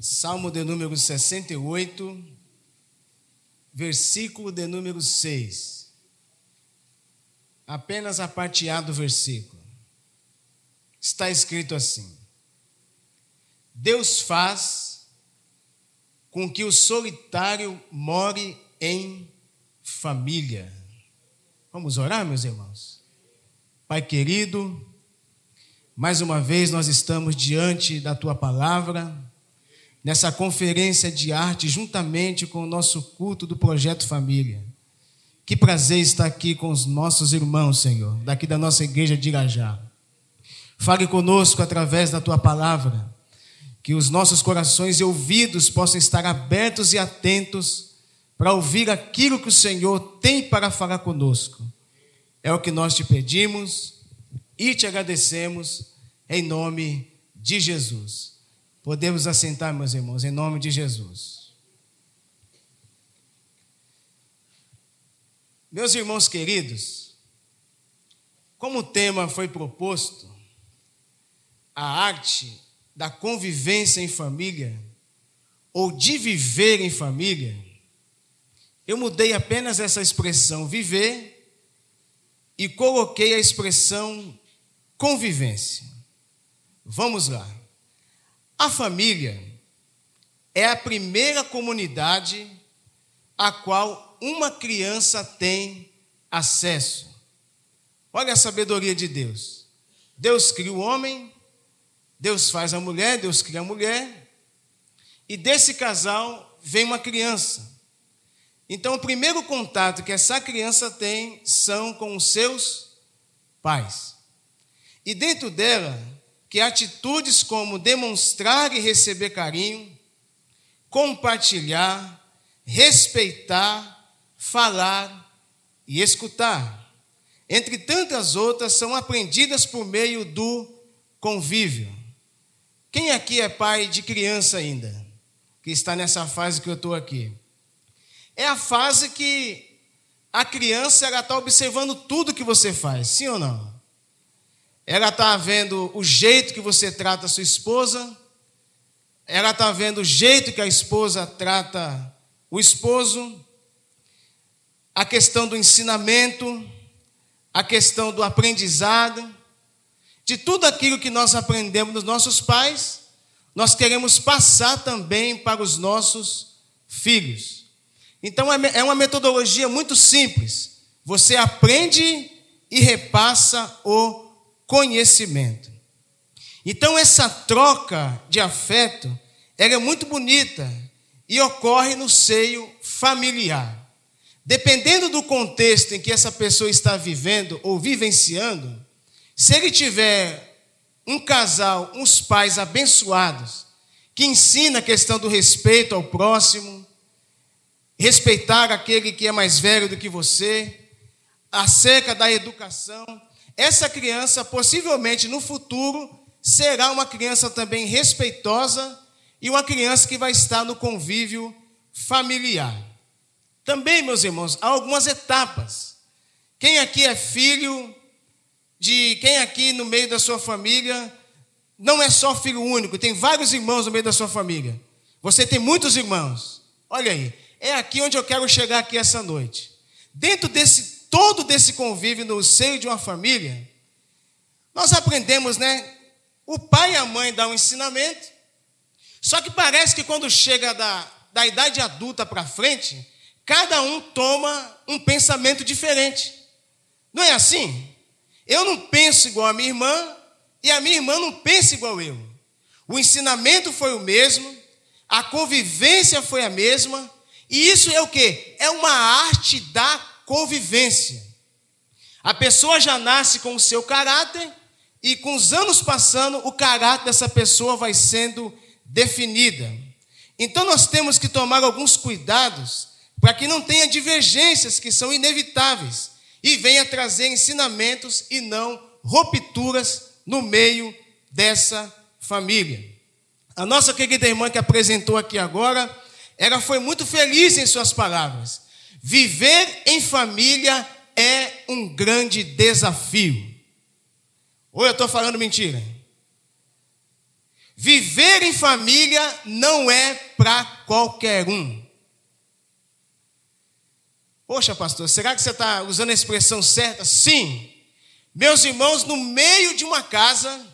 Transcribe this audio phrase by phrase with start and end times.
[0.00, 2.24] Salmo de número 68,
[3.70, 5.92] versículo de número 6.
[7.66, 9.62] Apenas a parte A do versículo.
[10.98, 12.16] Está escrito assim:
[13.74, 15.06] Deus faz
[16.30, 19.30] com que o solitário more em
[19.82, 20.72] família.
[21.70, 23.04] Vamos orar, meus irmãos?
[23.86, 24.82] Pai querido,
[25.94, 29.29] mais uma vez nós estamos diante da tua palavra,
[30.02, 34.64] nessa conferência de arte, juntamente com o nosso culto do Projeto Família.
[35.44, 39.78] Que prazer estar aqui com os nossos irmãos, Senhor, daqui da nossa igreja de Irajá.
[40.78, 43.12] Fale conosco através da tua palavra,
[43.82, 47.90] que os nossos corações e ouvidos possam estar abertos e atentos
[48.38, 51.62] para ouvir aquilo que o Senhor tem para falar conosco.
[52.42, 54.00] É o que nós te pedimos
[54.56, 55.88] e te agradecemos
[56.28, 58.39] em nome de Jesus.
[58.82, 61.52] Podemos assentar, meus irmãos, em nome de Jesus.
[65.70, 67.14] Meus irmãos queridos,
[68.58, 70.34] como o tema foi proposto,
[71.74, 72.60] a arte
[72.96, 74.78] da convivência em família,
[75.72, 77.56] ou de viver em família,
[78.86, 81.54] eu mudei apenas essa expressão viver
[82.58, 84.36] e coloquei a expressão
[84.98, 85.86] convivência.
[86.84, 87.59] Vamos lá.
[88.60, 89.42] A família
[90.54, 92.46] é a primeira comunidade
[93.38, 95.90] a qual uma criança tem
[96.30, 97.08] acesso.
[98.12, 99.66] Olha a sabedoria de Deus.
[100.14, 101.32] Deus cria o homem,
[102.18, 104.30] Deus faz a mulher, Deus cria a mulher,
[105.26, 107.80] e desse casal vem uma criança.
[108.68, 112.98] Então, o primeiro contato que essa criança tem são com os seus
[113.62, 114.16] pais.
[115.06, 115.98] E dentro dela,
[116.50, 119.96] que atitudes como demonstrar e receber carinho,
[120.90, 122.28] compartilhar,
[122.64, 125.32] respeitar, falar
[125.86, 126.92] e escutar,
[127.48, 130.68] entre tantas outras, são aprendidas por meio do
[131.20, 131.96] convívio.
[132.90, 135.06] Quem aqui é pai de criança ainda?
[135.62, 137.32] Que está nessa fase que eu estou aqui.
[138.34, 139.78] É a fase que
[140.32, 143.69] a criança está observando tudo que você faz, sim ou não?
[144.92, 148.18] Ela está vendo o jeito que você trata a sua esposa,
[149.24, 152.12] ela está vendo o jeito que a esposa trata
[152.50, 153.40] o esposo,
[154.92, 156.68] a questão do ensinamento,
[157.54, 159.32] a questão do aprendizado,
[160.24, 163.02] de tudo aquilo que nós aprendemos dos nossos pais,
[163.54, 166.56] nós queremos passar também para os nossos
[166.88, 167.66] filhos.
[168.20, 170.80] Então é, é uma metodologia muito simples.
[171.04, 172.28] Você aprende
[172.68, 174.29] e repassa o
[174.70, 175.68] conhecimento.
[176.64, 179.18] Então essa troca de afeto,
[179.58, 180.72] ela é muito bonita
[181.28, 183.76] e ocorre no seio familiar.
[184.46, 188.80] Dependendo do contexto em que essa pessoa está vivendo ou vivenciando,
[189.34, 190.62] se ele tiver
[191.04, 193.66] um casal, uns pais abençoados,
[194.14, 196.86] que ensina a questão do respeito ao próximo,
[197.98, 200.92] respeitar aquele que é mais velho do que você,
[201.50, 203.04] acerca da educação,
[203.56, 206.08] essa criança possivelmente no futuro
[206.42, 208.98] será uma criança também respeitosa
[209.40, 211.54] e uma criança que vai estar no convívio
[211.92, 212.76] familiar.
[213.64, 215.96] Também, meus irmãos, há algumas etapas.
[216.58, 217.94] Quem aqui é filho
[218.78, 221.12] de quem aqui no meio da sua família
[221.78, 224.78] não é só filho único, tem vários irmãos no meio da sua família.
[225.22, 226.62] Você tem muitos irmãos.
[226.88, 229.70] Olha aí, é aqui onde eu quero chegar aqui essa noite.
[230.12, 233.68] Dentro desse todo desse convívio no seio de uma família,
[234.72, 235.98] nós aprendemos, né?
[236.46, 238.28] O pai e a mãe dão um ensinamento,
[239.20, 243.06] só que parece que quando chega da, da idade adulta para frente,
[243.44, 246.32] cada um toma um pensamento diferente.
[247.12, 247.88] Não é assim?
[248.46, 250.16] Eu não penso igual a minha irmã
[250.62, 252.18] e a minha irmã não pensa igual eu.
[252.88, 254.56] O ensinamento foi o mesmo,
[255.08, 257.08] a convivência foi a mesma,
[257.48, 258.56] e isso é o que?
[258.58, 261.20] É uma arte da convivência.
[262.22, 264.48] A pessoa já nasce com o seu caráter
[265.02, 269.68] e com os anos passando, o caráter dessa pessoa vai sendo definida.
[270.38, 272.90] Então nós temos que tomar alguns cuidados
[273.20, 276.12] para que não tenha divergências que são inevitáveis
[276.44, 280.96] e venha trazer ensinamentos e não rupturas no meio
[281.28, 282.88] dessa família.
[283.56, 285.90] A nossa querida irmã que apresentou aqui agora,
[286.38, 288.69] ela foi muito feliz em suas palavras.
[289.02, 290.86] Viver em família
[291.16, 293.54] é um grande desafio.
[294.72, 295.82] Ou eu estou falando mentira?
[297.74, 301.82] Viver em família não é para qualquer um.
[304.46, 307.04] Poxa, pastor, será que você está usando a expressão certa?
[307.04, 307.72] Sim.
[308.34, 310.66] Meus irmãos, no meio de uma casa,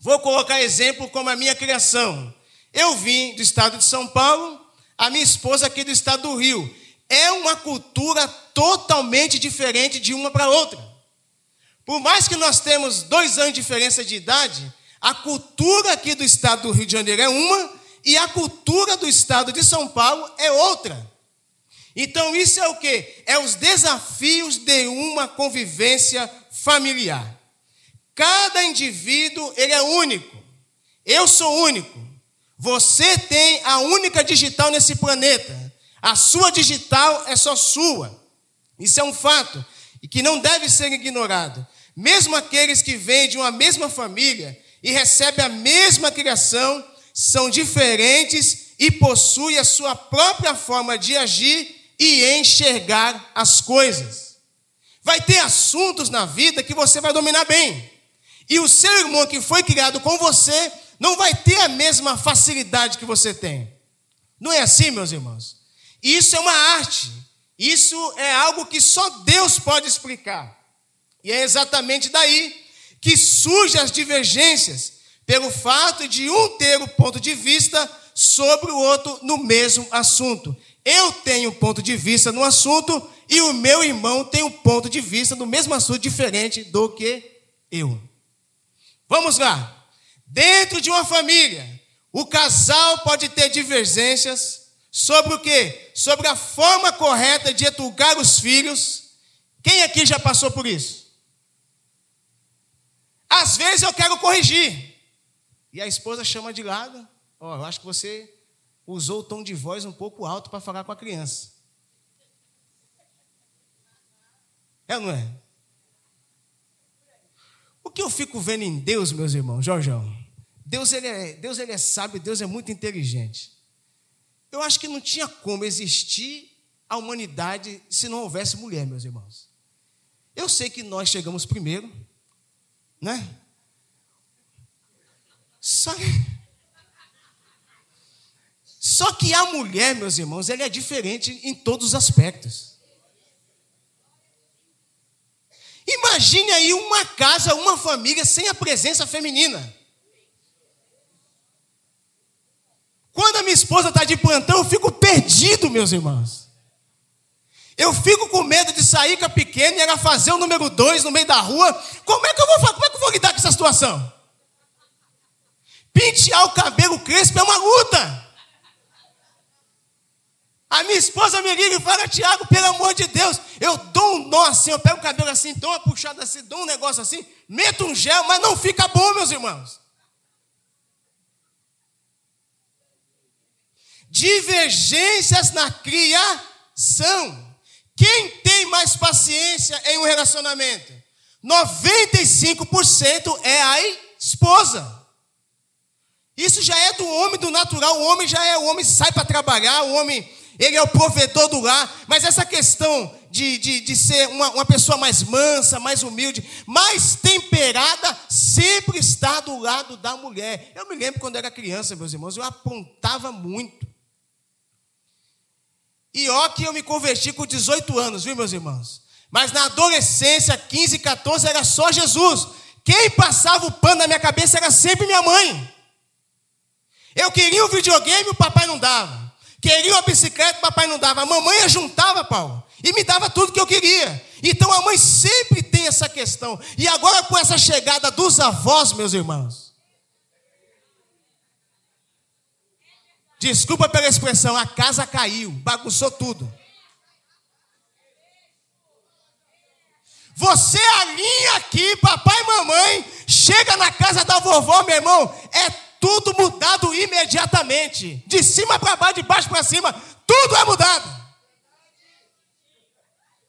[0.00, 2.34] vou colocar exemplo como a minha criação.
[2.72, 4.60] Eu vim do estado de São Paulo,
[4.98, 6.74] a minha esposa aqui do estado do Rio.
[7.10, 10.78] É uma cultura totalmente diferente de uma para outra.
[11.84, 16.22] Por mais que nós temos dois anos de diferença de idade, a cultura aqui do
[16.22, 17.72] estado do Rio de Janeiro é uma
[18.04, 21.10] e a cultura do estado de São Paulo é outra.
[21.96, 23.22] Então isso é o que?
[23.26, 27.38] É os desafios de uma convivência familiar.
[28.14, 30.36] Cada indivíduo ele é único.
[31.04, 31.98] Eu sou único.
[32.56, 35.69] Você tem a única digital nesse planeta.
[36.02, 38.18] A sua digital é só sua.
[38.78, 39.64] Isso é um fato
[40.02, 41.66] e que não deve ser ignorado.
[41.94, 48.70] Mesmo aqueles que vêm de uma mesma família e recebem a mesma criação, são diferentes
[48.78, 54.38] e possuem a sua própria forma de agir e enxergar as coisas.
[55.02, 57.90] Vai ter assuntos na vida que você vai dominar bem.
[58.48, 62.98] E o seu irmão que foi criado com você não vai ter a mesma facilidade
[62.98, 63.70] que você tem.
[64.38, 65.59] Não é assim, meus irmãos?
[66.02, 67.10] Isso é uma arte.
[67.58, 70.58] Isso é algo que só Deus pode explicar.
[71.22, 72.58] E é exatamente daí
[73.00, 78.76] que surgem as divergências, pelo fato de um ter o ponto de vista sobre o
[78.78, 80.56] outro no mesmo assunto.
[80.84, 84.88] Eu tenho um ponto de vista no assunto e o meu irmão tem um ponto
[84.88, 87.22] de vista no mesmo assunto diferente do que
[87.70, 88.00] eu.
[89.08, 89.86] Vamos lá.
[90.26, 91.66] Dentro de uma família,
[92.12, 94.59] o casal pode ter divergências
[94.90, 95.92] sobre o quê?
[95.94, 99.10] Sobre a forma correta de educar os filhos.
[99.62, 101.10] Quem aqui já passou por isso?
[103.28, 104.96] Às vezes eu quero corrigir.
[105.72, 107.06] E a esposa chama de lado.
[107.38, 108.32] Ó, oh, eu acho que você
[108.86, 111.52] usou o tom de voz um pouco alto para falar com a criança.
[114.88, 115.30] É ou não é?
[117.84, 120.04] O que eu fico vendo em Deus, meus irmãos, Jorjão?
[120.66, 123.59] Deus ele é, Deus ele é sábio, Deus é muito inteligente.
[124.50, 126.50] Eu acho que não tinha como existir
[126.88, 129.48] a humanidade se não houvesse mulher, meus irmãos.
[130.34, 131.90] Eu sei que nós chegamos primeiro,
[133.00, 133.36] né?
[135.60, 135.92] Só,
[138.64, 142.70] só que a mulher, meus irmãos, ela é diferente em todos os aspectos.
[145.86, 149.79] Imagine aí uma casa, uma família sem a presença feminina.
[153.12, 156.48] Quando a minha esposa está de plantão, eu fico perdido, meus irmãos.
[157.76, 161.02] Eu fico com medo de sair com a pequena e ela fazer o número dois
[161.02, 161.72] no meio da rua.
[162.04, 164.12] Como é que eu vou Como é que eu vou lidar com essa situação?
[165.92, 168.30] Pentear o cabelo crespo é uma luta.
[170.68, 174.28] A minha esposa me liga e fala, Tiago, pelo amor de Deus, eu dou um
[174.28, 177.26] nó assim, eu pego o cabelo assim, dou uma puxada assim, dou um negócio assim,
[177.48, 179.80] meto um gel, mas não fica bom, meus irmãos.
[184.10, 187.48] Divergências na criação.
[187.96, 190.92] Quem tem mais paciência em um relacionamento?
[191.44, 193.76] 95% é a
[194.18, 195.00] esposa.
[196.36, 197.98] Isso já é do homem do natural.
[198.00, 201.48] O homem já é o homem sai para trabalhar, o homem ele é o provedor
[201.48, 202.04] do lar.
[202.06, 207.16] Mas essa questão de, de, de ser uma, uma pessoa mais mansa, mais humilde, mais
[207.16, 210.72] temperada, sempre está do lado da mulher.
[210.74, 213.89] Eu me lembro quando era criança, meus irmãos, eu apontava muito.
[216.12, 219.02] E ó que eu me converti com 18 anos, viu, meus irmãos?
[219.30, 222.48] Mas na adolescência, 15, 14, era só Jesus.
[222.84, 225.74] Quem passava o pano na minha cabeça era sempre minha mãe.
[227.14, 229.30] Eu queria um videogame, o papai não dava.
[229.60, 231.22] Queria uma bicicleta, o papai não dava.
[231.22, 234.26] A mamãe juntava, Paulo, e me dava tudo que eu queria.
[234.42, 236.58] Então a mãe sempre tem essa questão.
[236.78, 239.69] E agora com essa chegada dos avós, meus irmãos,
[243.40, 246.52] Desculpa pela expressão, a casa caiu, bagunçou tudo.
[250.36, 256.34] Você alinha aqui, papai e mamãe, chega na casa da vovó, meu irmão, é tudo
[256.38, 258.22] mudado imediatamente.
[258.26, 259.90] De cima para baixo, de baixo para cima,
[260.26, 261.20] tudo é mudado.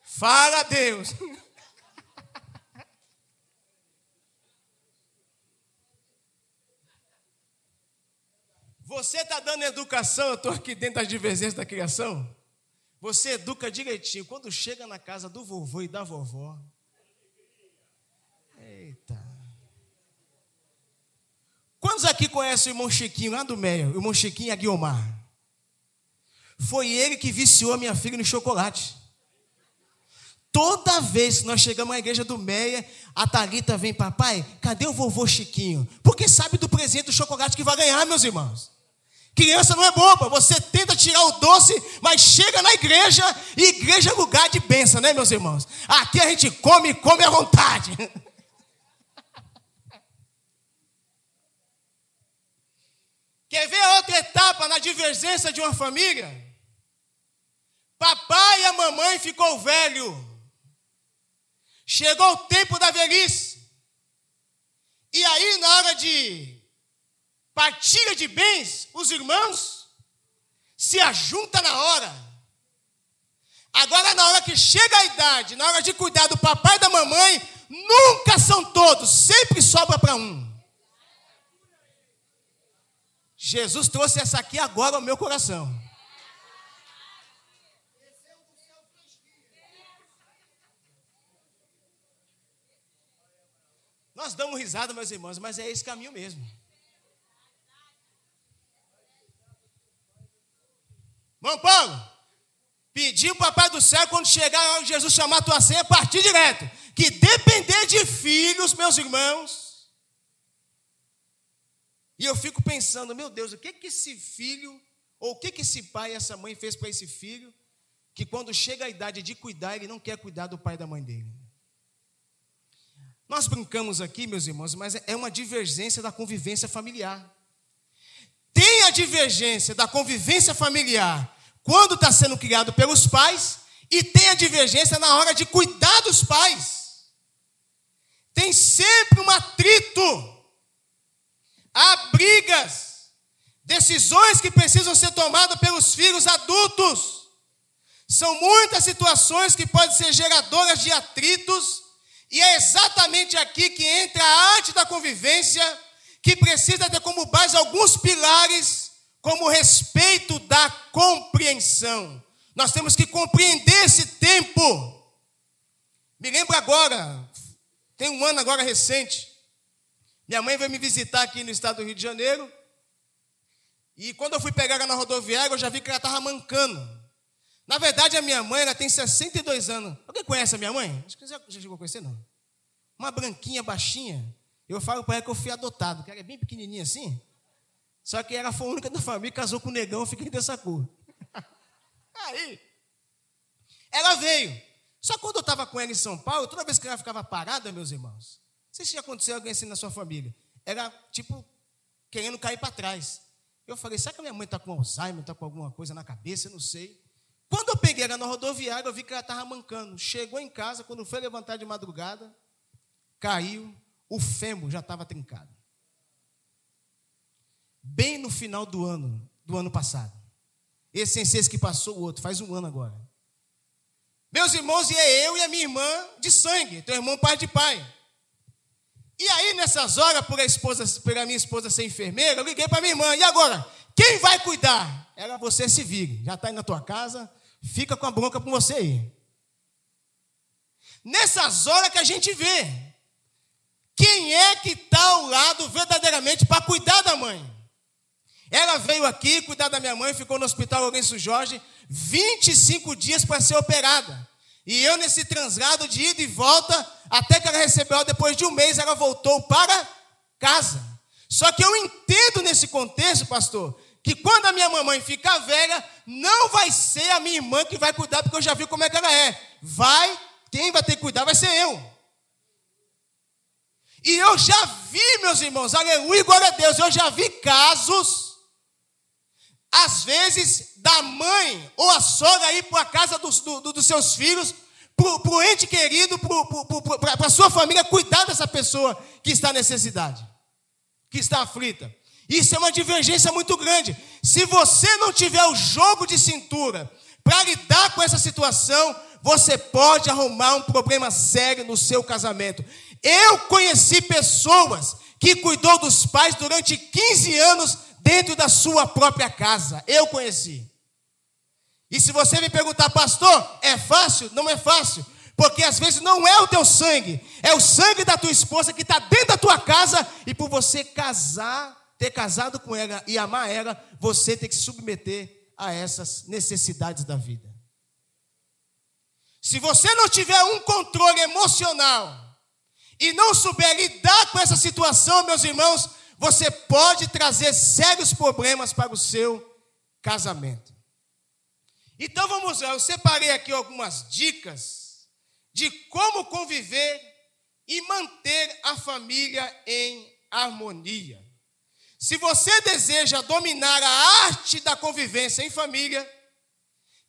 [0.05, 1.13] Fala Deus.
[9.01, 12.24] Você está dando educação, eu estou aqui dentro das divergências da criação.
[13.01, 14.24] Você educa direitinho.
[14.24, 16.55] Quando chega na casa do vovô e da vovó.
[18.60, 19.20] Eita.
[21.79, 23.88] Quantos aqui conhecem o irmão Chiquinho lá do Meia?
[23.88, 25.03] O irmão Chiquinho Aguiomar.
[26.60, 28.96] Foi ele que viciou a minha filha no chocolate.
[30.51, 34.93] Toda vez que nós chegamos à igreja do Meia, a Thalita vem, papai, cadê o
[34.93, 35.89] vovô Chiquinho?
[36.03, 38.79] Porque sabe do presente do chocolate que vai ganhar, meus irmãos.
[39.35, 43.23] Criança não é boba, você tenta tirar o doce, mas chega na igreja,
[43.55, 45.65] e igreja é lugar de bênção, né, meus irmãos?
[45.88, 47.95] Aqui a gente come e come à vontade.
[53.50, 56.29] Quer ver a outra etapa na divergência de uma família?
[57.97, 60.29] Papai e a mamãe ficou velho.
[61.85, 63.61] Chegou o tempo da velhice.
[65.13, 66.61] E aí, na hora de
[67.53, 69.88] partilha de bens, os irmãos
[70.77, 72.31] se ajuntam na hora.
[73.74, 76.89] Agora, na hora que chega a idade, na hora de cuidar do papai e da
[76.89, 80.51] mamãe, nunca são todos, sempre sobra para um.
[83.38, 85.67] Jesus trouxe essa aqui agora ao meu coração.
[94.13, 96.46] Nós damos risada, meus irmãos, mas é esse caminho mesmo.
[101.41, 102.12] Irmão Paulo,
[102.93, 106.69] pediu o papai do céu quando chegar Jesus chamar a tua senha, partir direto.
[106.95, 109.89] Que depender de filhos, meus irmãos.
[112.19, 114.79] E eu fico pensando, meu Deus, o que que esse filho,
[115.19, 117.51] ou o que que esse pai e essa mãe fez para esse filho,
[118.13, 120.86] que quando chega a idade de cuidar, ele não quer cuidar do pai e da
[120.86, 121.25] mãe dele.
[123.27, 127.33] Nós brincamos aqui, meus irmãos, mas é uma divergência da convivência familiar.
[128.53, 134.34] Tem a divergência da convivência familiar quando está sendo criado pelos pais, e tem a
[134.34, 137.05] divergência na hora de cuidar dos pais.
[138.34, 140.46] Tem sempre um atrito,
[141.74, 143.12] há brigas,
[143.63, 147.22] decisões que precisam ser tomadas pelos filhos adultos.
[148.08, 151.81] São muitas situações que podem ser geradoras de atritos
[152.31, 155.79] e é exatamente aqui que entra a arte da convivência,
[156.21, 162.23] que precisa ter como base alguns pilares, como respeito da compreensão.
[162.55, 164.61] Nós temos que compreender esse tempo.
[166.19, 167.29] Me lembro agora,
[167.97, 169.27] tem um ano agora recente,
[170.27, 172.51] minha mãe veio me visitar aqui no estado do Rio de Janeiro,
[173.97, 176.79] e quando eu fui pegar ela na rodoviária, eu já vi que ela estava mancando.
[177.67, 179.97] Na verdade, a minha mãe ela tem 62 anos.
[180.07, 181.03] Alguém conhece a minha mãe?
[181.05, 182.17] Acho que já, já chegou a conhecer, não.
[182.97, 184.35] Uma branquinha, baixinha.
[184.75, 187.21] Eu falo para ela que eu fui adotado, que é bem pequenininha assim.
[188.03, 190.87] Só que ela foi a única da família, casou com o negão, fiquei dessa cor.
[192.13, 192.59] Aí,
[193.91, 194.61] ela veio.
[195.01, 197.71] Só quando eu estava com ela em São Paulo, toda vez que ela ficava parada,
[197.71, 200.33] meus irmãos, não sei se já aconteceu alguém assim na sua família,
[200.65, 201.45] era tipo
[202.09, 203.21] querendo cair para trás.
[203.67, 206.03] Eu falei, será que a minha mãe está com Alzheimer, está com alguma coisa na
[206.03, 206.47] cabeça?
[206.47, 207.01] Eu não sei.
[207.49, 209.97] Quando eu peguei ela na rodoviária, eu vi que ela estava mancando.
[209.97, 212.33] Chegou em casa, quando foi levantar de madrugada,
[213.19, 213.75] caiu,
[214.12, 215.50] o fêmur já estava trincado.
[217.82, 220.12] Bem no final do ano, do ano passado.
[220.94, 222.94] Esse sem ser que passou o outro, faz um ano agora.
[224.30, 227.48] Meus irmãos, e é eu e a minha irmã de sangue, teu irmão pai de
[227.48, 227.77] pai.
[229.18, 232.68] E aí, nessas horas, por a, esposa, por a minha esposa ser enfermeira, eu liguei
[232.68, 233.65] para minha irmã, e agora?
[233.96, 235.13] Quem vai cuidar?
[235.15, 237.32] Ela, você se vire, já está aí na tua casa,
[237.63, 239.12] fica com a bronca com você aí.
[241.01, 242.90] Nessas horas que a gente vê
[243.95, 247.43] quem é que está ao lado verdadeiramente para cuidar da mãe.
[248.50, 253.41] Ela veio aqui cuidar da minha mãe, ficou no hospital Lourenço Jorge 25 dias para
[253.41, 254.29] ser operada.
[254.65, 258.51] E eu nesse translado de ida e volta, até que ela recebeu, depois de um
[258.51, 259.88] mês, ela voltou para
[260.39, 260.81] casa.
[261.29, 266.50] Só que eu entendo nesse contexto, pastor, que quando a minha mamãe ficar velha, não
[266.50, 268.98] vai ser a minha irmã que vai cuidar, porque eu já vi como é que
[268.98, 269.39] ela é.
[269.62, 270.19] Vai,
[270.51, 271.90] quem vai ter que cuidar vai ser eu.
[274.03, 278.36] E eu já vi, meus irmãos, aleluia, glória a Deus, eu já vi casos,
[279.72, 284.15] às vezes, da mãe ou a sogra ir para a casa dos, do, dos seus
[284.15, 284.55] filhos,
[284.96, 290.25] para o ente querido, para a sua família, cuidar dessa pessoa que está necessidade,
[291.10, 291.93] que está aflita.
[292.27, 293.96] Isso é uma divergência muito grande.
[294.24, 296.91] Se você não tiver o jogo de cintura
[297.24, 302.63] para lidar com essa situação, você pode arrumar um problema sério no seu casamento.
[303.03, 309.84] Eu conheci pessoas que cuidou dos pais durante 15 anos dentro da sua própria casa.
[309.88, 310.70] Eu conheci.
[311.89, 314.29] E se você me perguntar, pastor, é fácil?
[314.34, 315.05] Não é fácil.
[315.36, 318.84] Porque às vezes não é o teu sangue, é o sangue da tua esposa que
[318.84, 323.48] está dentro da tua casa, e por você casar ter casado com ela e amar
[323.48, 327.48] ela, você tem que se submeter a essas necessidades da vida.
[329.39, 332.30] Se você não tiver um controle emocional
[333.01, 335.89] e não souber lidar com essa situação, meus irmãos,
[336.20, 339.43] você pode trazer sérios problemas para o seu
[340.03, 340.72] casamento.
[341.98, 345.08] Então vamos lá, eu separei aqui algumas dicas
[345.51, 347.01] de como conviver
[347.67, 351.20] e manter a família em harmonia.
[352.00, 356.08] Se você deseja dominar a arte da convivência em família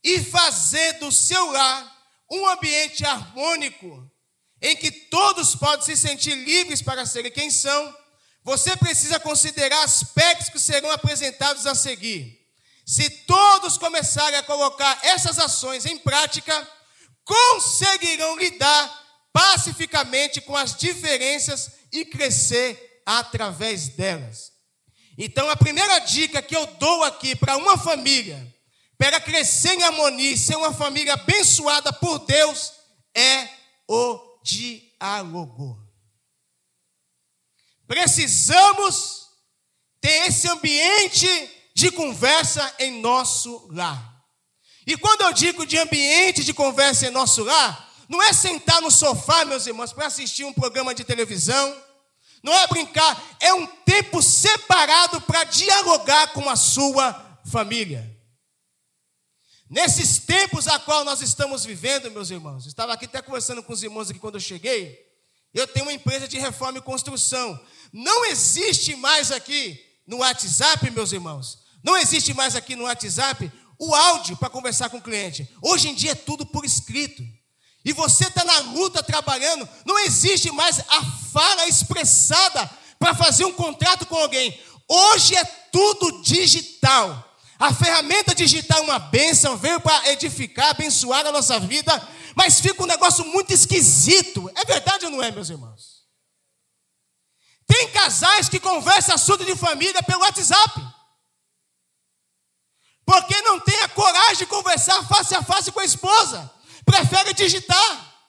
[0.02, 4.10] e fazer do seu lar um ambiente harmônico,
[4.62, 4.90] em que
[5.42, 7.94] todos podem se sentir livres para serem quem são,
[8.44, 12.40] você precisa considerar aspectos que serão apresentados a seguir.
[12.86, 16.68] Se todos começarem a colocar essas ações em prática,
[17.24, 24.52] conseguirão lidar pacificamente com as diferenças e crescer através delas.
[25.18, 28.52] Então, a primeira dica que eu dou aqui para uma família
[28.96, 32.72] para crescer em harmonia e ser uma família abençoada por Deus,
[33.12, 33.48] é
[33.88, 34.32] o
[35.02, 35.76] diálogo.
[37.88, 39.26] Precisamos
[40.00, 41.28] ter esse ambiente
[41.74, 44.22] de conversa em nosso lar.
[44.86, 48.90] E quando eu digo de ambiente de conversa em nosso lar, não é sentar no
[48.90, 51.76] sofá, meus irmãos, para assistir um programa de televisão,
[52.42, 58.11] não é brincar, é um tempo separado para dialogar com a sua família.
[59.72, 63.82] Nesses tempos a qual nós estamos vivendo, meus irmãos, estava aqui até conversando com os
[63.82, 65.00] irmãos aqui quando eu cheguei.
[65.54, 67.58] Eu tenho uma empresa de reforma e construção.
[67.90, 71.60] Não existe mais aqui no WhatsApp, meus irmãos.
[71.82, 75.50] Não existe mais aqui no WhatsApp o áudio para conversar com o cliente.
[75.62, 77.22] Hoje em dia é tudo por escrito.
[77.82, 81.02] E você está na luta trabalhando, não existe mais a
[81.32, 84.60] fala expressada para fazer um contrato com alguém.
[84.86, 87.31] Hoje é tudo digital.
[87.62, 91.92] A ferramenta digital é uma bênção, veio para edificar, abençoar a nossa vida,
[92.34, 94.50] mas fica um negócio muito esquisito.
[94.56, 96.04] É verdade ou não é, meus irmãos?
[97.64, 100.72] Tem casais que conversam assunto de família pelo WhatsApp.
[103.06, 106.52] Porque não tem a coragem de conversar face a face com a esposa.
[106.84, 108.26] Prefere digitar.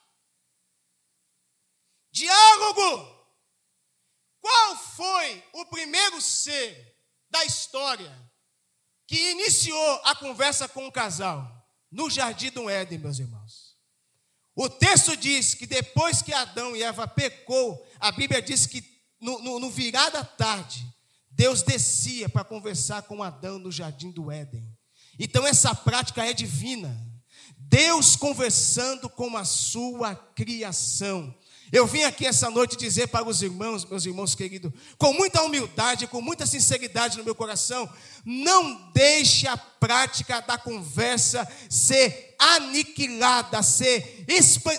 [2.11, 3.11] Diálogo.
[4.39, 6.95] Qual foi o primeiro ser
[7.31, 8.22] da história
[9.07, 11.49] que iniciou a conversa com o casal
[11.91, 13.73] no jardim do Éden, meus irmãos.
[14.55, 18.83] O texto diz que depois que Adão e Eva pecou, a Bíblia diz que
[19.19, 20.85] no, no, no virar da tarde,
[21.31, 24.63] Deus descia para conversar com Adão no jardim do Éden.
[25.17, 26.95] Então essa prática é divina.
[27.57, 31.33] Deus conversando com a sua criação.
[31.71, 36.05] Eu vim aqui essa noite dizer para os irmãos, meus irmãos queridos, com muita humildade,
[36.05, 37.91] com muita sinceridade no meu coração,
[38.25, 44.25] não deixe a prática da conversa ser aniquilada, ser,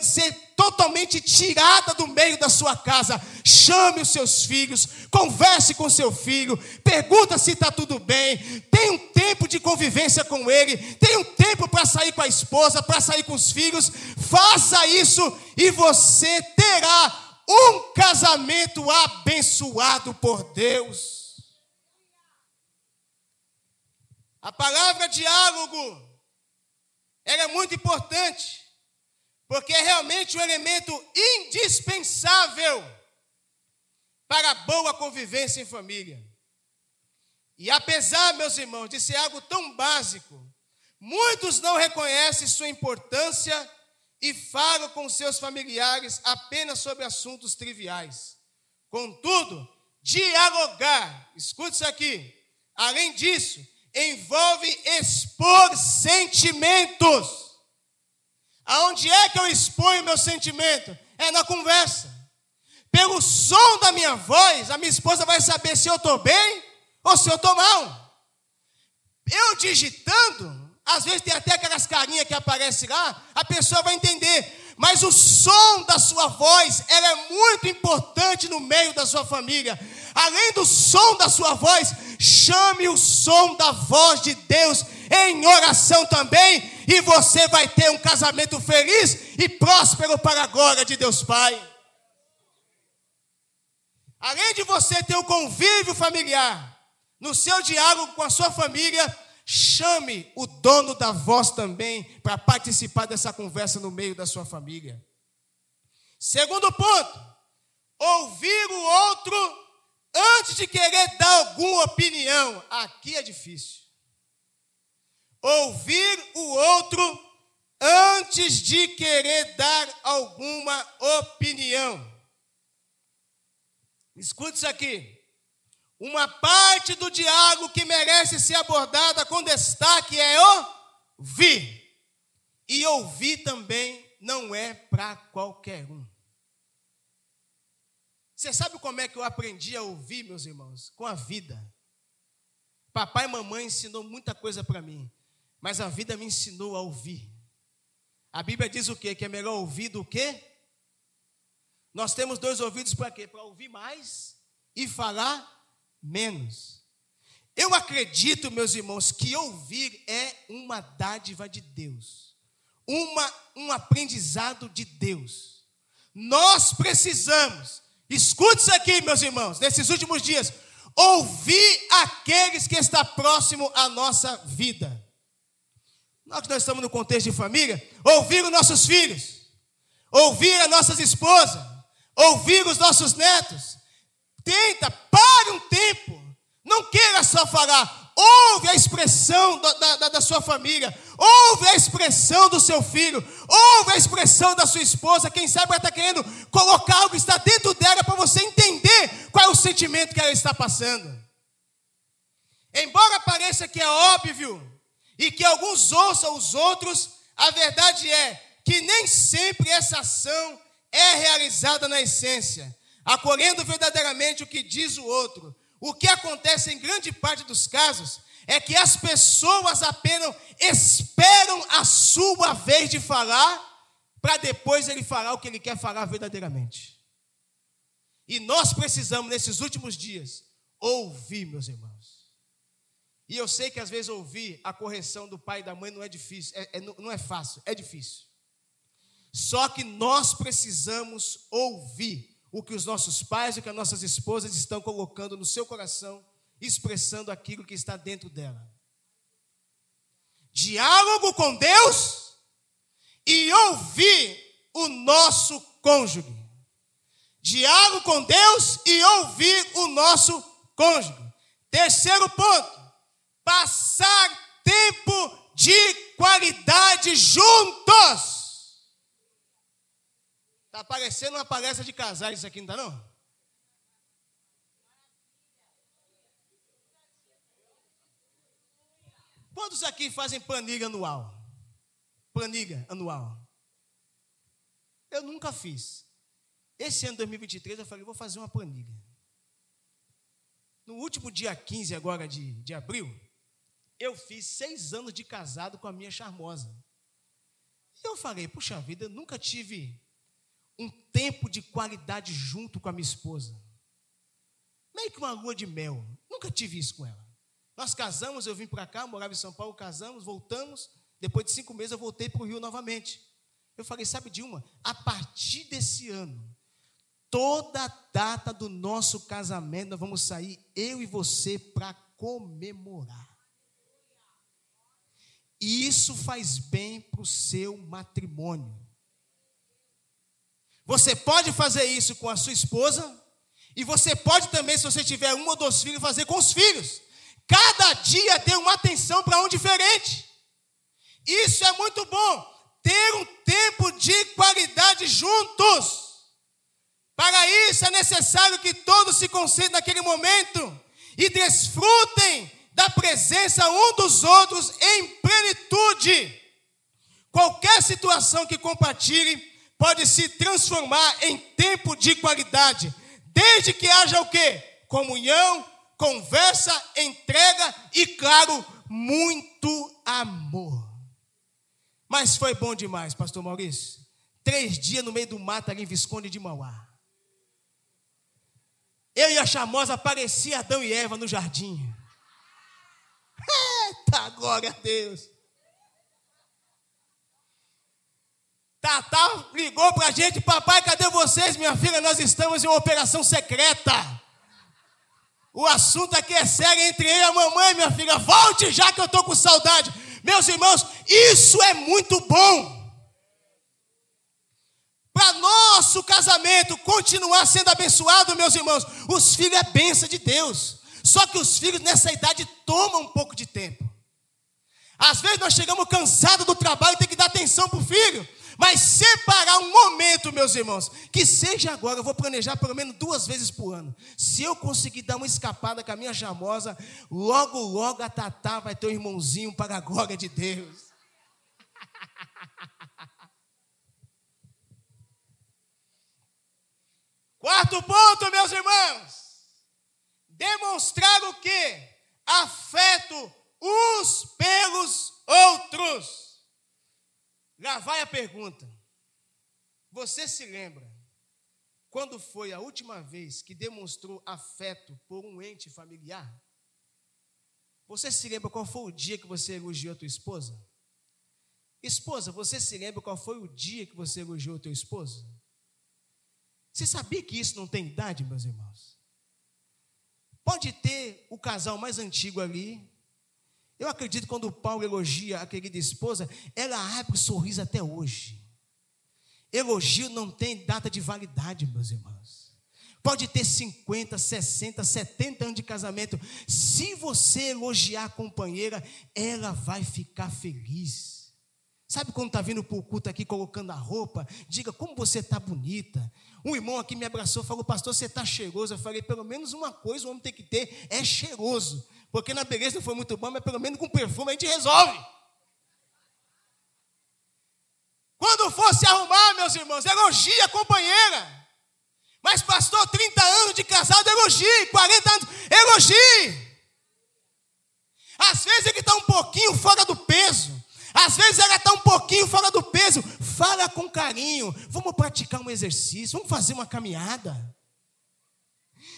[0.03, 3.21] ser totalmente tirada do meio da sua casa.
[3.45, 8.39] Chame os seus filhos, converse com seu filho, pergunta se está tudo bem,
[8.71, 12.83] tem um tempo de convivência com ele, tem um tempo para sair com a esposa,
[12.83, 13.93] para sair com os filhos.
[14.17, 21.24] Faça isso e você terá um casamento abençoado por Deus.
[24.45, 26.19] A palavra diálogo
[27.25, 28.63] ela é muito importante,
[29.49, 32.85] porque é realmente um elemento indispensável
[34.29, 36.23] para a boa convivência em família.
[37.57, 40.47] E apesar, meus irmãos, de ser algo tão básico,
[41.01, 43.71] muitos não reconhecem sua importância
[44.21, 48.37] e falam com seus familiares apenas sobre assuntos triviais.
[48.91, 49.67] Contudo,
[50.03, 57.45] dialogar, escute isso aqui, além disso, envolve expor sentimentos.
[58.67, 60.97] Aonde é que eu exponho meu sentimento?
[61.19, 62.13] É na conversa.
[62.91, 66.63] Pelo som da minha voz, a minha esposa vai saber se eu estou bem
[67.03, 68.05] ou se eu estou mal.
[69.31, 74.75] Eu digitando, às vezes tem até aquelas carinhas que aparecem lá, a pessoa vai entender.
[74.77, 79.79] Mas o som da sua voz, ela é muito importante no meio da sua família.
[80.15, 81.93] Além do som da sua voz,
[82.25, 87.99] chame o som da voz de Deus em oração também, e você vai ter um
[87.99, 91.71] casamento feliz e próspero para a glória de Deus Pai.
[94.19, 96.75] Além de você ter o um convívio familiar,
[97.21, 103.07] no seu diálogo com a sua família, chame o dono da voz também para participar
[103.07, 104.99] dessa conversa no meio da sua família.
[106.19, 107.21] Segundo ponto,
[107.99, 109.64] ouvir o outro
[110.15, 112.65] antes de querer dar alguma opinião.
[112.71, 113.83] Aqui é difícil.
[115.43, 117.35] Ouvir o outro
[117.81, 122.15] antes de querer dar alguma opinião.
[124.17, 125.15] Escute isso aqui.
[125.99, 130.37] Uma parte do diálogo que merece ser abordada com destaque é
[131.19, 131.83] ouvir.
[132.69, 136.14] E ouvir também não é para qualquer um.
[138.45, 140.93] Você sabe como é que eu aprendi a ouvir, meus irmãos?
[140.97, 141.67] Com a vida.
[142.93, 145.11] Papai e mamãe ensinou muita coisa para mim,
[145.63, 147.27] mas a vida me ensinou a ouvir.
[148.31, 149.15] A Bíblia diz o quê?
[149.15, 150.45] Que é melhor ouvir do que?
[151.95, 153.27] Nós temos dois ouvidos para quê?
[153.27, 154.37] Para ouvir mais
[154.77, 155.67] e falar
[156.03, 156.85] menos.
[157.57, 162.37] Eu acredito, meus irmãos, que ouvir é uma dádiva de Deus,
[162.87, 165.65] uma, um aprendizado de Deus.
[166.15, 170.53] Nós precisamos, escute isso aqui, meus irmãos, nesses últimos dias,
[170.97, 175.03] ouvir aqueles que estão próximo à nossa vida.
[176.27, 179.49] Nós que nós estamos no contexto de família, ouvir os nossos filhos,
[180.11, 181.63] ouvir as nossas esposas,
[182.17, 183.79] ouvir os nossos netos.
[184.43, 186.23] Tenta, pare um tempo.
[186.65, 188.04] Não queira só falar.
[188.17, 193.93] Ouve a expressão da, da, da, sua família, ouve a expressão do seu filho, ouve
[193.93, 195.31] a expressão da sua esposa.
[195.31, 199.47] Quem sabe ela está querendo colocar algo que está dentro dela para você entender qual
[199.47, 201.13] é o sentimento que ela está passando.
[202.73, 204.75] Embora pareça que é óbvio,
[205.19, 211.15] e que alguns ouçam os outros, a verdade é que nem sempre essa ação é
[211.17, 212.75] realizada na essência,
[213.05, 215.55] acolhendo verdadeiramente o que diz o outro.
[215.87, 221.85] O que acontece em grande parte dos casos é que as pessoas apenas esperam a
[221.85, 223.53] sua vez de falar,
[224.19, 226.99] para depois ele falar o que ele quer falar verdadeiramente.
[228.27, 230.47] E nós precisamos, nesses últimos dias,
[230.81, 232.33] ouvir, meus irmãos.
[233.29, 236.03] E eu sei que às vezes ouvir a correção do pai e da mãe não
[236.03, 238.23] é difícil, é, é, não é fácil, é difícil.
[239.31, 244.55] Só que nós precisamos ouvir o que os nossos pais o que as nossas esposas
[244.55, 246.25] estão colocando no seu coração,
[246.61, 248.65] expressando aquilo que está dentro dela.
[250.53, 252.33] Diálogo com Deus
[253.27, 256.33] e ouvir o nosso cônjuge.
[257.43, 260.41] Diálogo com Deus e ouvir o nosso
[260.77, 261.13] cônjuge.
[261.73, 262.85] Terceiro ponto
[263.43, 268.44] passar tempo de qualidade juntos.
[270.75, 273.15] Está parecendo uma palestra de casais isso aqui, não está não?
[279.55, 281.33] Quantos aqui fazem planilha anual?
[282.33, 283.41] Planilha anual.
[285.13, 286.05] Eu nunca fiz.
[286.77, 289.01] Esse ano 2023 eu falei, vou fazer uma planilha.
[290.85, 293.09] No último dia 15 agora de, de abril,
[293.97, 296.77] eu fiz seis anos de casado com a minha charmosa.
[298.03, 300.03] Eu falei, puxa vida, eu nunca tive
[300.79, 303.55] um tempo de qualidade junto com a minha esposa.
[304.95, 306.07] Meio que uma lua de mel.
[306.31, 307.25] Nunca tive isso com ela.
[307.77, 310.91] Nós casamos, eu vim para cá, morava em São Paulo, casamos, voltamos.
[311.21, 313.21] Depois de cinco meses eu voltei para o Rio novamente.
[313.77, 314.65] Eu falei, sabe de uma?
[314.85, 316.41] A partir desse ano,
[317.29, 323.35] toda data do nosso casamento, nós vamos sair, eu e você, para comemorar.
[325.61, 328.84] E isso faz bem para o seu matrimônio.
[330.87, 333.25] Você pode fazer isso com a sua esposa,
[333.77, 337.01] e você pode também, se você tiver um ou dois filhos, fazer com os filhos.
[337.47, 340.25] Cada dia tem uma atenção para um diferente.
[341.27, 342.55] Isso é muito bom.
[342.83, 346.05] Ter um tempo de qualidade juntos.
[347.17, 350.81] Para isso é necessário que todos se concentrem naquele momento
[351.17, 356.41] e desfrutem da presença um dos outros em plenitude.
[357.31, 359.54] Qualquer situação que compartilhe
[359.85, 362.91] pode se transformar em tempo de qualidade,
[363.27, 364.57] desde que haja o quê?
[364.89, 365.63] Comunhão,
[365.99, 370.83] conversa, entrega e, claro, muito amor.
[372.09, 374.01] Mas foi bom demais, pastor Maurício.
[374.43, 376.89] Três dias no meio do mato ali em Visconde de Mauá.
[379.15, 381.79] Eu e a chamosa parecia Adão e Eva no jardim.
[384.09, 385.34] Eita, glória a Deus.
[388.85, 392.03] Tatá ligou para a gente, papai, cadê vocês, minha filha?
[392.03, 393.91] Nós estamos em uma operação secreta.
[395.55, 398.19] O assunto aqui é sério entre eu e a mamãe, minha filha.
[398.19, 399.91] Volte já que eu estou com saudade.
[400.23, 402.85] Meus irmãos, isso é muito bom.
[405.15, 410.81] para nosso casamento continuar sendo abençoado, meus irmãos, os filhos é benção de Deus.
[411.03, 413.83] Só que os filhos nessa idade tomam um pouco de tempo.
[414.99, 418.29] Às vezes nós chegamos cansados do trabalho e tem que dar atenção para o filho.
[418.59, 423.27] Mas separar um momento, meus irmãos, que seja agora, eu vou planejar pelo menos duas
[423.27, 423.95] vezes por ano.
[424.17, 426.79] Se eu conseguir dar uma escapada com a minha chamosa,
[427.11, 430.85] logo, logo a Tatá vai ter um irmãozinho para a glória de Deus.
[437.39, 439.25] Quarto ponto, meus irmãos.
[440.29, 441.95] Demonstrar o que?
[442.27, 446.24] Afeto uns pelos outros.
[447.59, 448.69] Lá vai a pergunta.
[449.91, 450.91] Você se lembra
[451.89, 456.43] quando foi a última vez que demonstrou afeto por um ente familiar?
[457.87, 460.61] Você se lembra qual foi o dia que você elogiou a tua esposa?
[461.83, 465.25] Esposa, você se lembra qual foi o dia que você elogiou a tua esposa?
[466.73, 468.99] Você sabia que isso não tem idade, meus irmãos?
[470.43, 472.91] Pode ter o casal mais antigo ali,
[473.79, 478.41] eu acredito que quando Paulo elogia a querida esposa, ela abre o sorriso até hoje.
[479.53, 482.53] Elogio não tem data de validade, meus irmãos.
[483.03, 486.19] Pode ter 50, 60, 70 anos de casamento.
[486.49, 488.83] Se você elogiar a companheira,
[489.15, 491.33] ela vai ficar feliz.
[491.87, 494.27] Sabe quando está vindo para o culto aqui colocando a roupa?
[494.49, 496.11] Diga como você está bonita.
[496.45, 498.75] Um irmão aqui me abraçou, falou, pastor, você está cheiroso.
[498.75, 501.87] Eu falei, pelo menos uma coisa o homem tem que ter, é cheiroso.
[502.15, 505.05] Porque na beleza não foi muito bom, mas pelo menos com perfume a gente resolve.
[508.17, 511.49] Quando for se arrumar, meus irmãos, elogie a companheira.
[512.23, 514.67] Mas, pastor, 30 anos de casado, elogie.
[514.67, 516.59] 40 anos, elogie.
[518.17, 520.53] Às vezes ele está um pouquinho fora do peso.
[520.95, 523.03] Às vezes ela está um pouquinho fora do peso.
[523.03, 524.55] Fala com carinho.
[524.69, 526.17] Vamos praticar um exercício.
[526.17, 527.35] Vamos fazer uma caminhada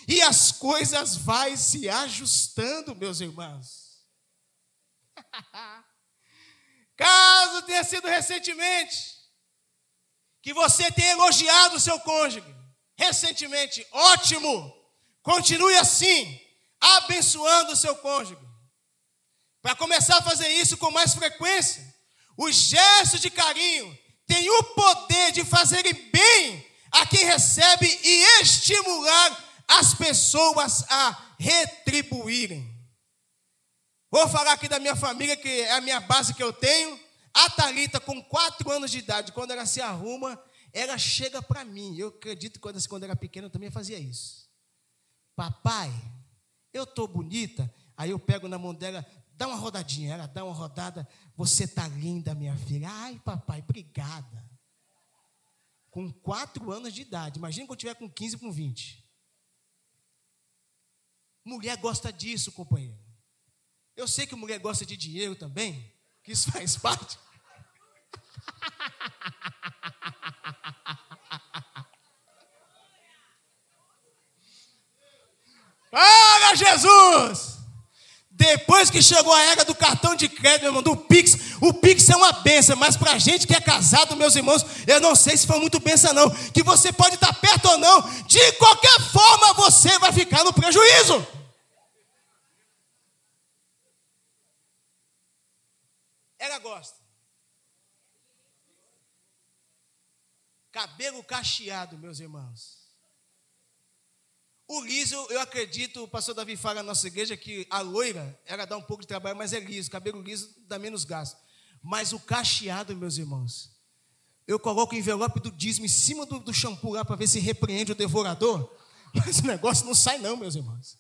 [0.09, 4.05] e as coisas vai se ajustando, meus irmãos.
[6.97, 9.16] Caso tenha sido recentemente
[10.42, 12.45] que você tenha elogiado o seu cônjuge,
[12.97, 14.75] recentemente, ótimo.
[15.23, 16.40] Continue assim,
[16.81, 18.40] abençoando o seu cônjuge.
[19.61, 21.83] Para começar a fazer isso com mais frequência,
[22.38, 29.46] os gestos de carinho têm o poder de fazerem bem a quem recebe e estimular
[29.69, 32.75] as pessoas a retribuírem.
[34.11, 36.99] Vou falar aqui da minha família, que é a minha base que eu tenho.
[37.35, 40.41] A Thalita, com quatro anos de idade, quando ela se arruma,
[40.73, 41.97] ela chega para mim.
[41.99, 44.49] Eu acredito que quando, quando era pequena eu também fazia isso.
[45.35, 45.93] Papai,
[46.73, 47.71] eu estou bonita.
[47.97, 50.15] Aí eu pego na mão dela, dá uma rodadinha.
[50.15, 51.07] Ela dá uma rodada.
[51.37, 52.89] Você está linda, minha filha.
[52.91, 54.45] Ai, papai, obrigada.
[55.91, 57.39] Com quatro anos de idade.
[57.39, 59.06] Imagina quando eu tiver com 15, com 20.
[61.47, 62.99] Mulher gosta disso, companheiro.
[63.97, 67.17] Eu sei que mulher gosta de dinheiro também, que isso faz parte.
[75.89, 77.59] Para Jesus!
[78.29, 82.11] Depois que chegou a era do cartão de crédito, meu irmão, do Pix, o Pix
[82.11, 85.47] é uma benção, mas para gente que é casado, meus irmãos, eu não sei se
[85.47, 86.29] foi muito benção, não.
[86.51, 91.36] Que você pode estar perto ou não, de qualquer forma você vai ficar no prejuízo.
[96.47, 96.97] Ela gosta.
[100.71, 102.87] Cabelo cacheado, meus irmãos.
[104.69, 108.65] O liso, eu acredito, o pastor Davi fala na nossa igreja que a loira, ela
[108.65, 109.91] dá um pouco de trabalho, mas é liso.
[109.91, 111.37] Cabelo liso dá menos gasto.
[111.83, 113.77] Mas o cacheado, meus irmãos,
[114.47, 117.41] eu coloco o envelope do dízimo em cima do, do shampoo lá para ver se
[117.41, 118.73] repreende o devorador.
[119.15, 120.97] Mas o negócio não sai, não, meus irmãos.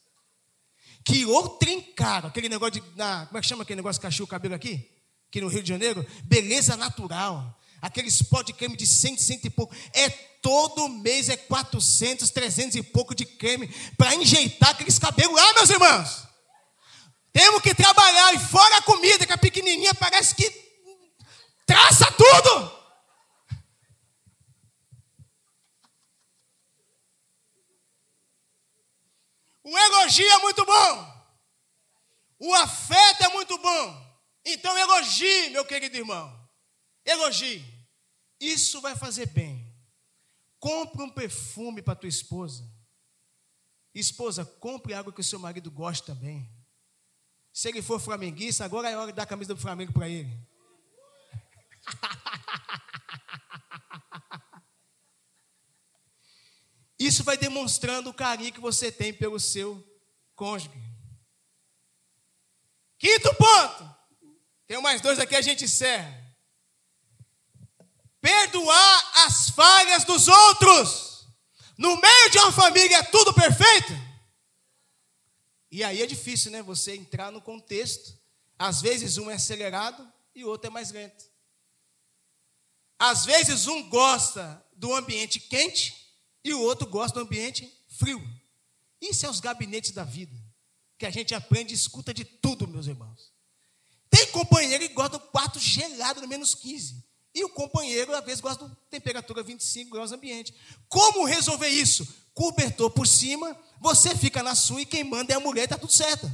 [1.04, 2.96] Que outro caro, aquele negócio de.
[2.96, 4.95] Na, como é que chama aquele negócio que cachou o cabelo aqui?
[5.28, 7.58] Aqui no Rio de Janeiro, beleza natural.
[7.80, 9.74] Aqueles pó de creme de 100, 100 e pouco.
[9.92, 15.52] É todo mês é 400, 300 e pouco de creme para enjeitar aqueles cabelos lá,
[15.54, 16.26] meus irmãos.
[17.32, 20.50] Temos que trabalhar e fora a comida, que a pequenininha parece que
[21.66, 22.76] traça tudo.
[29.64, 31.16] O elogio é muito bom.
[32.38, 34.05] O afeto é muito bom.
[34.48, 36.48] Então elogie, meu querido irmão.
[37.04, 37.64] Elogie.
[38.38, 39.66] Isso vai fazer bem.
[40.60, 42.64] Compre um perfume para tua esposa.
[43.92, 46.48] Esposa, compre algo que o seu marido gosta também.
[47.52, 50.30] Se ele for flamenguista, agora é hora de dar a camisa do Flamengo para ele.
[56.98, 59.84] Isso vai demonstrando o carinho que você tem pelo seu
[60.36, 60.70] cônjuge.
[62.98, 63.96] Quinto ponto.
[64.66, 66.24] Tem mais dois aqui, a gente encerra.
[68.20, 71.28] Perdoar as falhas dos outros.
[71.78, 73.92] No meio de uma família é tudo perfeito.
[75.70, 76.62] E aí é difícil, né?
[76.62, 78.18] Você entrar no contexto.
[78.58, 81.24] Às vezes um é acelerado e o outro é mais lento.
[82.98, 85.94] Às vezes um gosta do ambiente quente
[86.42, 88.22] e o outro gosta do ambiente frio.
[89.00, 90.34] Isso é os gabinetes da vida,
[90.98, 93.35] que a gente aprende e escuta de tudo, meus irmãos.
[94.16, 97.04] Tem companheiro que gosta do quarto gelado no menos 15.
[97.34, 100.54] E o companheiro, às vezes, gosta de temperatura 25 graus ambiente.
[100.88, 102.08] Como resolver isso?
[102.32, 105.92] Cobertor por cima, você fica na sua e quem manda é a mulher, está tudo
[105.92, 106.32] certo.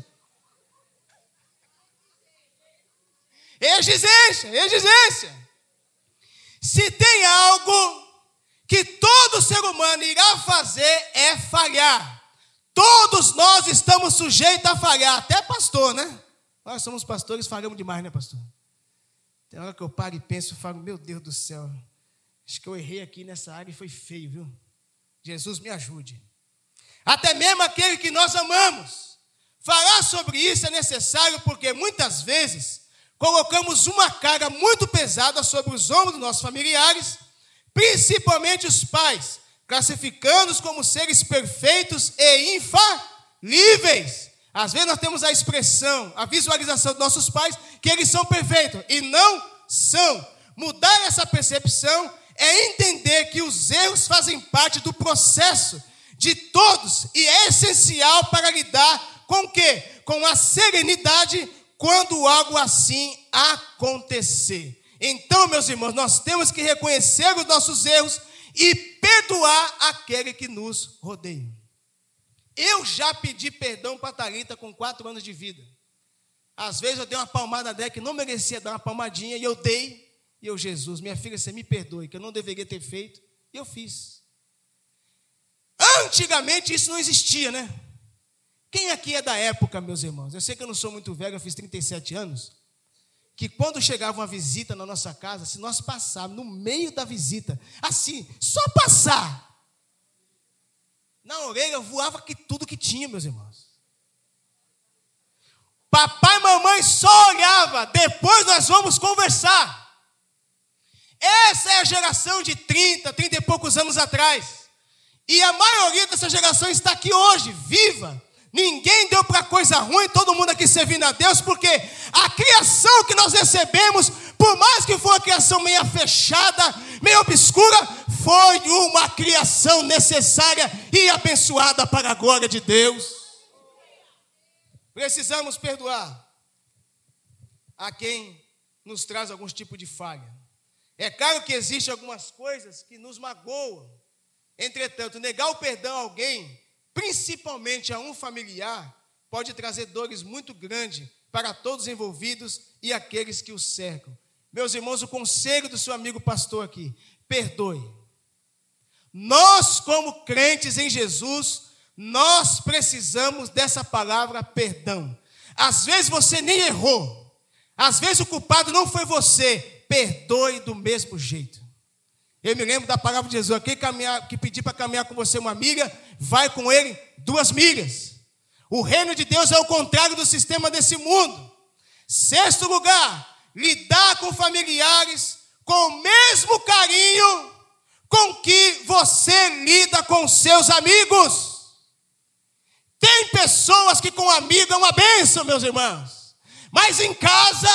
[3.60, 5.48] Exigência, exigência.
[6.60, 8.06] Se tem algo
[8.68, 12.22] que todo ser humano irá fazer é falhar.
[12.72, 16.22] Todos nós estamos sujeitos a falhar, até pastor, né?
[16.64, 18.38] Nós somos pastores, falhamos demais, né, pastor?
[19.48, 21.70] Tem hora que eu paro e penso, falo, meu Deus do céu,
[22.48, 24.52] acho que eu errei aqui nessa área e foi feio, viu?
[25.22, 26.20] Jesus me ajude.
[27.04, 29.18] Até mesmo aquele que nós amamos.
[29.60, 32.82] Falar sobre isso é necessário porque muitas vezes
[33.18, 37.18] colocamos uma carga muito pesada sobre os ombros dos nossos familiares,
[37.72, 44.31] principalmente os pais, classificando-os como seres perfeitos e infalíveis.
[44.54, 48.82] Às vezes nós temos a expressão, a visualização dos nossos pais, que eles são perfeitos,
[48.88, 50.26] e não são.
[50.56, 55.82] Mudar essa percepção é entender que os erros fazem parte do processo
[56.18, 59.82] de todos e é essencial para lidar com o quê?
[60.04, 64.80] Com a serenidade quando algo assim acontecer.
[65.00, 68.20] Então, meus irmãos, nós temos que reconhecer os nossos erros
[68.54, 71.61] e perdoar aquele que nos rodeia.
[72.56, 75.62] Eu já pedi perdão para a Thalita com quatro anos de vida.
[76.56, 79.54] Às vezes eu dei uma palmada dela que não merecia dar uma palmadinha, e eu
[79.54, 80.10] dei.
[80.40, 83.20] E eu, Jesus, minha filha, você me perdoe, que eu não deveria ter feito.
[83.52, 84.22] E eu fiz.
[86.04, 87.68] Antigamente isso não existia, né?
[88.70, 90.32] Quem aqui é da época, meus irmãos?
[90.32, 92.52] Eu sei que eu não sou muito velho, eu fiz 37 anos.
[93.36, 97.60] Que quando chegava uma visita na nossa casa, se nós passarmos no meio da visita,
[97.80, 99.51] assim, só passar,
[101.24, 103.70] na orelha voava que tudo que tinha, meus irmãos.
[105.90, 109.82] Papai e mamãe só olhava, depois nós vamos conversar.
[111.20, 114.62] Essa é a geração de 30, 30 e poucos anos atrás.
[115.28, 118.20] E a maioria dessa geração está aqui hoje, viva.
[118.52, 121.68] Ninguém deu para coisa ruim, todo mundo aqui servindo a Deus, porque
[122.12, 127.88] a criação que nós recebemos, por mais que for uma criação meio fechada, meio obscura,
[128.22, 133.22] foi uma criação necessária e abençoada para a glória de Deus.
[134.94, 136.32] Precisamos perdoar
[137.76, 138.40] a quem
[138.84, 140.30] nos traz algum tipo de falha.
[140.98, 143.90] É claro que existem algumas coisas que nos magoam.
[144.58, 146.60] Entretanto, negar o perdão a alguém,
[146.94, 148.94] principalmente a um familiar,
[149.30, 154.16] pode trazer dores muito grandes para todos os envolvidos e aqueles que o cercam.
[154.52, 156.94] Meus irmãos, o conselho do seu amigo pastor aqui:
[157.26, 158.01] perdoe.
[159.12, 165.16] Nós, como crentes em Jesus, nós precisamos dessa palavra perdão.
[165.54, 167.30] Às vezes você nem errou,
[167.76, 171.60] às vezes o culpado não foi você, perdoe do mesmo jeito.
[172.42, 175.38] Eu me lembro da palavra de Jesus aqui, caminhar, que pedir para caminhar com você
[175.38, 178.16] uma milha, vai com ele duas milhas.
[178.68, 181.52] O reino de Deus é o contrário do sistema desse mundo.
[182.08, 187.51] Sexto lugar, lidar com familiares com o mesmo carinho
[188.12, 191.72] com que você lida com seus amigos.
[192.98, 196.36] Tem pessoas que com amigo é uma benção, meus irmãos,
[196.70, 197.70] mas em casa.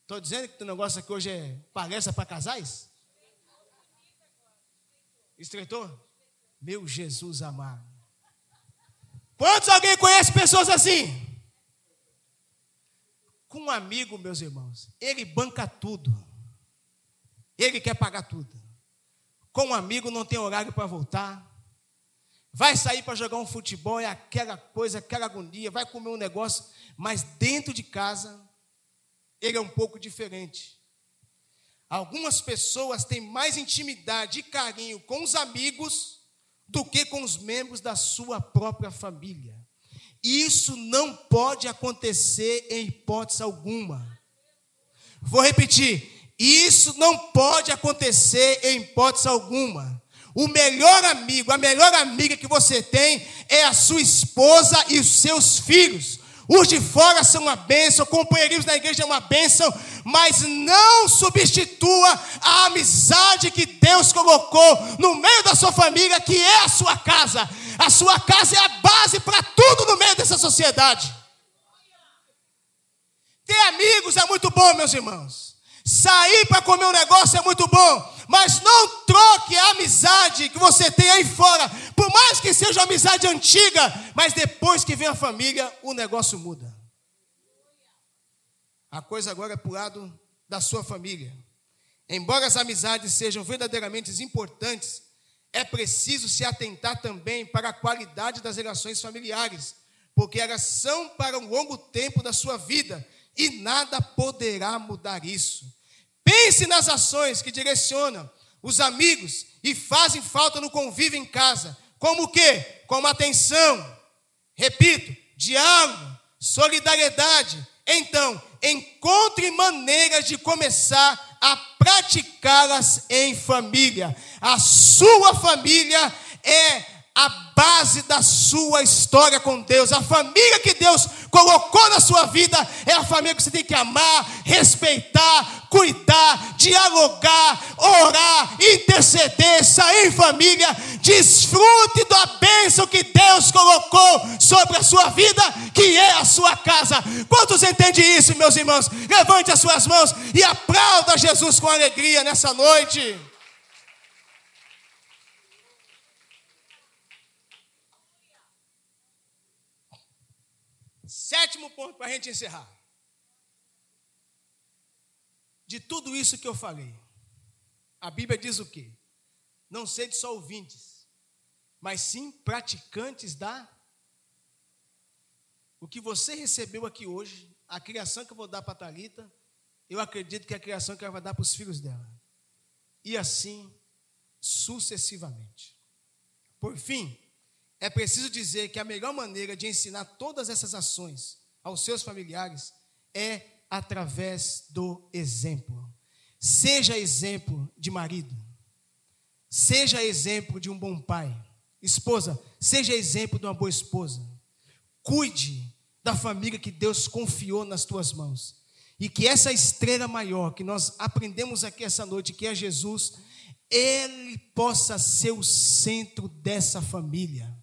[0.00, 2.90] Estou dizendo que o negócio aqui hoje é palestra para casais?
[5.38, 5.88] Estreitou?
[6.60, 7.86] Meu Jesus amado.
[9.36, 11.06] Quantos alguém conhece pessoas assim?
[13.46, 16.31] Com um amigo, meus irmãos, ele banca tudo.
[17.58, 18.50] Ele quer pagar tudo.
[19.52, 21.50] Com um amigo não tem horário para voltar.
[22.52, 26.64] Vai sair para jogar um futebol, é aquela coisa, aquela agonia, vai comer um negócio,
[26.96, 28.46] mas dentro de casa,
[29.40, 30.78] ele é um pouco diferente.
[31.88, 36.20] Algumas pessoas têm mais intimidade e carinho com os amigos
[36.66, 39.54] do que com os membros da sua própria família.
[40.22, 44.06] Isso não pode acontecer em hipótese alguma.
[45.20, 50.02] Vou repetir: Isso não pode acontecer em hipótese alguma.
[50.34, 55.06] O melhor amigo, a melhor amiga que você tem é a sua esposa e os
[55.06, 56.20] seus filhos.
[56.48, 59.72] Os de fora são uma bênção, companheirismo na igreja é uma bênção,
[60.04, 66.64] mas não substitua a amizade que Deus colocou no meio da sua família, que é
[66.64, 67.48] a sua casa.
[67.78, 71.14] A sua casa é a base para tudo no meio dessa sociedade.
[73.46, 75.51] Ter amigos é muito bom, meus irmãos.
[75.84, 80.90] Sair para comer um negócio é muito bom, mas não troque a amizade que você
[80.90, 85.70] tem aí fora, por mais que seja amizade antiga, mas depois que vem a família,
[85.82, 86.72] o negócio muda.
[88.90, 91.32] A coisa agora é para o lado da sua família.
[92.08, 95.02] Embora as amizades sejam verdadeiramente importantes,
[95.52, 99.74] é preciso se atentar também para a qualidade das relações familiares,
[100.14, 103.06] porque elas são para um longo tempo da sua vida
[103.36, 105.64] e nada poderá mudar isso.
[106.24, 108.30] Pense nas ações que direcionam
[108.62, 112.82] os amigos e fazem falta no convívio em casa, como o quê?
[112.86, 113.98] Como atenção,
[114.54, 117.66] repito, diálogo, solidariedade.
[117.86, 124.16] Então, encontre maneiras de começar a praticá-las em família.
[124.40, 126.12] A sua família
[126.44, 129.92] é a base da sua história com Deus.
[129.92, 132.56] A família que Deus colocou na sua vida
[132.86, 140.12] é a família que você tem que amar, respeitar, cuidar, dialogar, orar, interceder, sair em
[140.12, 140.74] família.
[141.02, 145.42] Desfrute da bênção que Deus colocou sobre a sua vida,
[145.74, 147.02] que é a sua casa.
[147.28, 148.88] Quantos entendem isso, meus irmãos?
[149.08, 153.31] Levante as suas mãos e aplauda Jesus com alegria nessa noite.
[161.32, 162.70] Sétimo ponto para a gente encerrar.
[165.66, 166.94] De tudo isso que eu falei,
[167.98, 168.92] a Bíblia diz o quê?
[169.70, 171.08] Não sede só ouvintes,
[171.80, 173.66] mas sim praticantes da.
[175.80, 179.32] O que você recebeu aqui hoje, a criação que eu vou dar para a Thalita,
[179.88, 182.12] eu acredito que é a criação que ela vai dar para os filhos dela.
[183.02, 183.74] E assim
[184.38, 185.80] sucessivamente.
[186.60, 187.18] Por fim,
[187.82, 192.72] é preciso dizer que a melhor maneira de ensinar todas essas ações aos seus familiares
[193.12, 195.92] é através do exemplo.
[196.38, 198.32] Seja exemplo de marido,
[199.50, 201.36] seja exemplo de um bom pai.
[201.82, 204.22] Esposa, seja exemplo de uma boa esposa.
[205.02, 205.74] Cuide
[206.04, 208.62] da família que Deus confiou nas tuas mãos.
[209.00, 213.14] E que essa estrela maior que nós aprendemos aqui essa noite, que é Jesus,
[213.68, 217.60] ele possa ser o centro dessa família.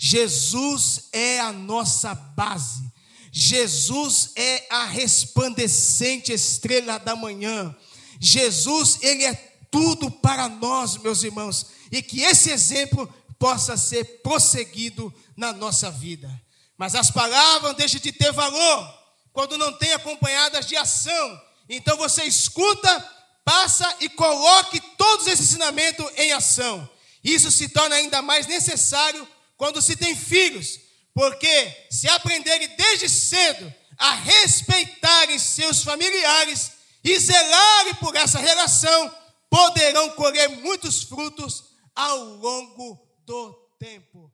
[0.00, 2.88] Jesus é a nossa base.
[3.32, 7.74] Jesus é a resplandecente estrela da manhã.
[8.20, 9.34] Jesus, ele é
[9.70, 16.30] tudo para nós, meus irmãos, e que esse exemplo possa ser prosseguido na nossa vida.
[16.76, 18.94] Mas as palavras deixam de ter valor
[19.32, 21.42] quando não tem acompanhadas de ação.
[21.68, 23.00] Então você escuta,
[23.44, 26.88] passa e coloque todos esses ensinamentos em ação.
[27.22, 29.26] Isso se torna ainda mais necessário
[29.58, 30.80] quando se tem filhos,
[31.12, 36.70] porque se aprenderem desde cedo a respeitarem seus familiares
[37.02, 39.12] e zelarem por essa relação,
[39.50, 44.32] poderão colher muitos frutos ao longo do tempo.